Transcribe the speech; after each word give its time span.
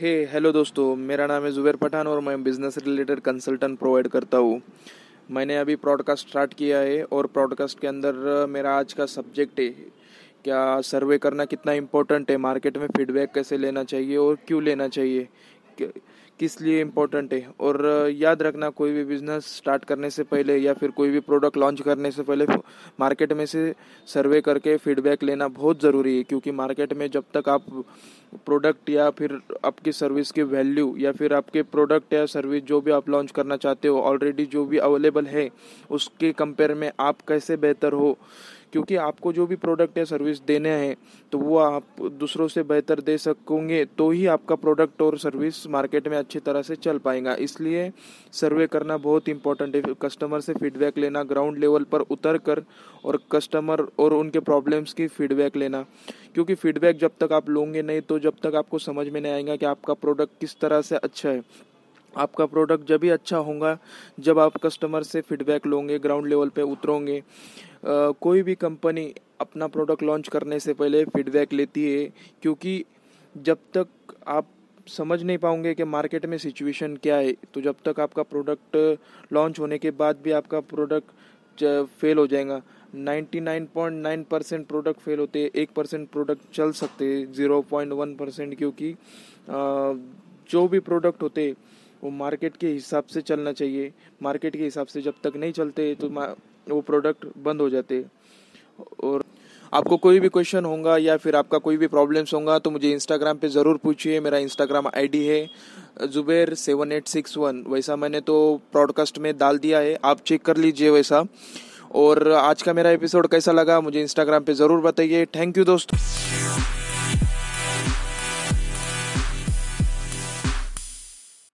हे 0.00 0.10
hello 0.24 0.50
दोस्तों, 0.52 0.96
मेरा 0.96 1.26
नाम 1.26 1.44
है 1.44 1.50
जुबैर 1.52 1.76
पठान 1.76 2.06
और 2.06 2.20
मैं 2.20 2.42
बिज़नेस 2.44 2.76
रिलेटेड 2.78 3.20
कंसल्टेंट 3.20 3.78
प्रोवाइड 3.78 4.08
करता 4.08 4.38
हूँ। 4.38 4.60
मैंने 5.30 5.56
अभी 5.56 5.76
प्रॉडकास्ट 5.76 6.28
स्टार्ट 6.28 6.54
किया 6.54 6.78
है 6.78 7.02
और 7.04 7.26
प्रॉडकास्ट 7.26 7.78
के 7.80 7.86
अंदर 7.86 8.46
मेरा 8.46 8.74
आज 8.78 8.92
का 8.92 9.06
सब्जेक्ट 9.06 9.60
है। 9.60 9.68
क्या 10.44 10.80
सर्वे 10.80 11.18
करना 11.18 11.44
कितना 11.44 11.72
इम्पोर्टेंट 11.72 12.30
है? 12.30 12.36
मार्केट 12.36 12.76
में 12.78 12.86
फीडबैक 12.86 13.32
कैसे 13.34 13.58
लेना 13.58 13.84
चाहिए 13.84 14.16
और 14.16 14.38
क्यों 14.46 14.62
लेना 14.62 14.88
चाहिए? 14.88 15.28
किस 16.40 16.60
लिए 16.60 16.80
इम्पोर्टेंट 16.80 17.32
है? 17.32 17.46
और 17.60 18.08
याद 18.12 18.42
रखना, 18.42 18.68
कोई 18.70 18.92
भी 18.92 19.04
बिज़नेस 19.04 19.46
स्टार्ट 19.56 19.84
करने 19.84 20.10
से 20.10 20.22
पहले 20.24 20.56
या 20.56 20.72
फिर 20.74 20.90
कोई 20.90 21.10
भी 21.10 21.20
प्रोडक्ट 21.22 21.56
लॉन्च 21.56 21.80
करने 21.80 22.10
से 22.10 22.22
पहले 22.22 22.46
मार्केट 23.00 23.32
में 23.32 23.44
से 23.46 23.72
सर्वे 24.08 24.40
करके 24.40 24.76
फीडबैक 24.78 25.22
लेना 25.22 25.48
बहुत 25.50 25.80
ज़रूरी 25.82 26.16
है, 26.16 26.22
क्योंकि 26.22 26.50
मार्केट 26.52 26.92
में 26.92 27.10
जब 27.10 27.24
तक 27.34 27.48
आप 27.48 27.66
प्रोडक्ट 28.46 28.90
या 28.90 29.08
फिर 29.10 29.38
आपकी 29.64 29.92
सर्विस 29.92 30.30
की 30.32 30.42
वैल्यू 30.44 30.94
या 30.98 31.12
फिर 31.12 31.34
आपके 31.34 31.62
प्रोडक्ट 31.64 32.12
या 32.14 32.24
सर्विस 32.26 32.62
जो 32.64 32.80
भी 32.80 32.90
आप 32.90 33.08
लॉन्च 33.08 33.30
करना 33.30 33.56
चाहते 33.56 33.88
हो 33.88 34.00
ऑलरेडी 34.02 34.46
जो 34.46 34.64
भी 34.64 34.78
अवेलेबल 34.80 35.26
है, 35.26 35.48
उसके 35.90 36.32
कंपेयर 36.32 36.74
में 36.74 36.90
आप 37.00 37.20
कैसे 37.28 37.56
बेहतर 37.56 37.92
हो 37.92 38.16
क्योंकि 38.72 38.96
आपको 38.96 39.32
जो 39.32 39.46
भी 39.46 39.56
प्रोडक्ट 39.56 39.98
या 39.98 40.04
सर्विस 40.04 40.40
देने 40.46 40.68
हैं 40.70 40.96
तो 41.32 41.38
वो 41.38 41.58
आप 41.58 42.02
दूसरों 42.12 42.46
से 42.48 42.62
बेहतर 42.64 43.00
दे 43.00 43.16
सकोगे 43.18 43.84
तो 43.98 44.10
ही 44.10 44.26
आपका 44.26 44.54
प्रोडक्ट 44.56 45.02
और 45.02 45.18
सर्विस 45.18 45.66
मार्केट 45.66 46.08
में 46.08 46.16
अच्छी 46.18 46.38
तरह 46.40 46.62
से 46.62 46.76
चल 46.76 46.98
पाएगा। 46.98 47.34
इसलिए 47.36 47.90
सर्वे 48.32 48.66
करना 48.66 48.96
बहुत 48.98 49.28
इंपॉर्टेंट 49.28 49.76
है। 49.76 49.82
कस्टमर 50.02 50.40
से 50.40 50.54
फीडबैक 50.54 50.98
लेना 50.98 51.22
ग्राउंड 51.24 51.58
लेवल 51.58 51.84
पर 51.84 52.00
उतर 52.00 52.38
कर 52.38 52.62
और 53.04 53.18
कस्टमर 53.32 53.86
और 53.98 54.12
उनके 54.14 54.40
प्रॉब्लम्स 54.40 54.92
की 54.92 55.06
फीडबैक 55.08 55.56
लेना। 55.56 55.84
क्योंकि 56.34 56.54
फीडबैक 56.54 56.98
जब 56.98 57.10
तक 57.20 57.32
आप 57.32 57.48
लोगे 57.48 57.82
नहीं 57.82 58.00
तो 58.00 58.18
जब 58.18 58.34
तक 58.42 58.54
आपको 58.54 58.78
समझ 58.80 59.08
में 59.08 59.20
नहीं 59.20 59.32
आएगा 59.32 59.56
कि 59.56 59.66
आपका 59.66 59.94
प्रोडक्ट 59.94 60.40
किस 60.40 60.58
तरह 60.60 60.80
से 60.82 60.96
अच्छा 60.96 61.28
है। 61.28 61.42
आपका 62.16 62.46
प्रोडक्ट 62.46 62.88
जब 62.88 63.00
भी 63.00 63.08
अच्छा 63.10 63.36
होगा, 63.38 63.76
जब 64.18 64.38
आप 64.38 64.56
कस्टमर 64.62 65.02
से 65.04 65.20
फीडबैक 65.22 65.66
लोगे 65.66 65.98
ग्राउंड 65.98 66.26
लेवल 66.26 66.48
पे 66.48 66.62
उतरोगे 66.64 67.22
कोई 67.86 68.42
भी 68.42 68.54
कंपनी 68.56 69.12
अपना 69.40 69.66
प्रोडक्ट 69.68 70.02
लॉन्च 70.02 70.28
करने 70.28 70.60
से 70.60 70.74
पहले 70.74 71.04
फीडबैक 71.06 71.52
लेती 71.52 71.84
है, 71.84 72.12
क्योंकि 72.42 72.84
जब 73.34 73.58
तक 73.74 74.14
आप 74.28 74.46
समझ 74.88 75.22
नहीं 75.22 75.38
पाओगे 75.38 75.74
कि 75.74 75.84
मार्केट 75.86 76.26
में 76.26 76.36
सिचुएशन 76.38 76.96
क्या 77.02 77.16
है 77.16 77.32
तो 77.54 77.60
जब 77.60 77.76
तक 77.84 78.00
आपका 78.00 78.22
प्रोडक्ट 78.24 78.76
लॉन्च 79.32 79.58
होने 79.60 79.78
के 79.78 79.90
बाद 79.92 80.18
भी 80.24 80.30
आपका 80.32 80.60
प्रोडक्ट 80.62 81.64
फेल 82.00 82.18
हो 82.18 82.26
जाएगा। 82.26 82.60
99.9 82.96 84.24
परसेंट 84.30 84.66
प्रोडक्ट 84.66 85.00
फेल 85.00 85.18
होते 85.18 85.40
हैं 85.40 85.50
एक 85.54 85.70
परसेंट 85.76 86.08
प्रोडक्ट 86.10 86.54
चल 86.54 86.72
सकते 86.72 87.04
हैं 87.06 87.32
ज़ीरो 87.32 87.60
पॉइंट 87.70 87.92
वन 87.92 88.14
परसेंट 88.16 88.56
क्योंकि 88.58 88.94
जो 90.50 90.66
भी 90.68 90.80
प्रोडक्ट 90.80 91.22
होते 91.22 91.54
वो 92.06 92.10
मार्केट 92.12 92.56
के 92.56 92.68
हिसाब 92.68 93.04
से 93.04 93.20
चलना 93.22 93.52
चाहिए। 93.52 93.92
मार्केट 94.22 94.56
के 94.56 94.64
हिसाब 94.64 94.86
से 94.86 95.00
जब 95.02 95.14
तक 95.24 95.36
नहीं 95.36 95.52
चलते 95.52 95.94
तो 96.00 96.08
वो 96.68 96.80
प्रोडक्ट 96.82 97.24
बंद 97.44 97.60
हो 97.60 97.68
जाते। 97.70 98.04
और 99.04 99.24
आपको 99.72 99.96
कोई 99.96 100.20
भी 100.20 100.28
क्वेश्चन 100.28 100.64
होगा 100.64 100.96
या 100.98 101.16
फिर 101.16 101.36
आपका 101.36 101.58
कोई 101.58 101.76
भी 101.76 101.86
प्रॉब्लम्स 101.88 102.34
होगा 102.34 102.58
तो 102.58 102.70
मुझे 102.70 102.92
इंस्टाग्राम 102.92 103.38
पे 103.38 103.48
ज़रूर 103.48 103.76
पूछिए। 103.82 104.20
मेरा 104.20 104.38
इंस्टाग्राम 104.38 104.86
आईडी 104.88 105.24
है 105.26 106.08
Zubair 106.08 106.54
seven 106.56 106.92
eight 106.92 107.08
six 107.08 107.36
one 107.38 107.62
वैसा 107.68 107.96
मैंने 107.96 108.20
तो 108.22 108.38
प्रॉडकास्ट 108.72 109.18
में 109.18 109.32
डाल 109.38 109.58
दिया 109.58 109.78
है। 109.80 109.98
आप 110.04 110.20
चेक 110.22 110.44
कर 110.44 110.56
लीजिए 110.58 110.90
वैसा। 110.90 111.24
और 111.96 112.30
आज 112.34 112.62
का 112.62 112.72
मेरा 112.72 112.90
एपिसोड 112.92 113.26
कैसा 113.28 113.52
लगा, 113.52 113.80
मुझे 113.80 114.00
इंस्टाग्राम 114.02 114.44
पे 114.44 114.54
ज़रूर 114.54 114.80
बताइए। 114.82 115.26
थैंक 115.36 115.58
यू 115.58 115.64
दोस्तों। 115.64 115.98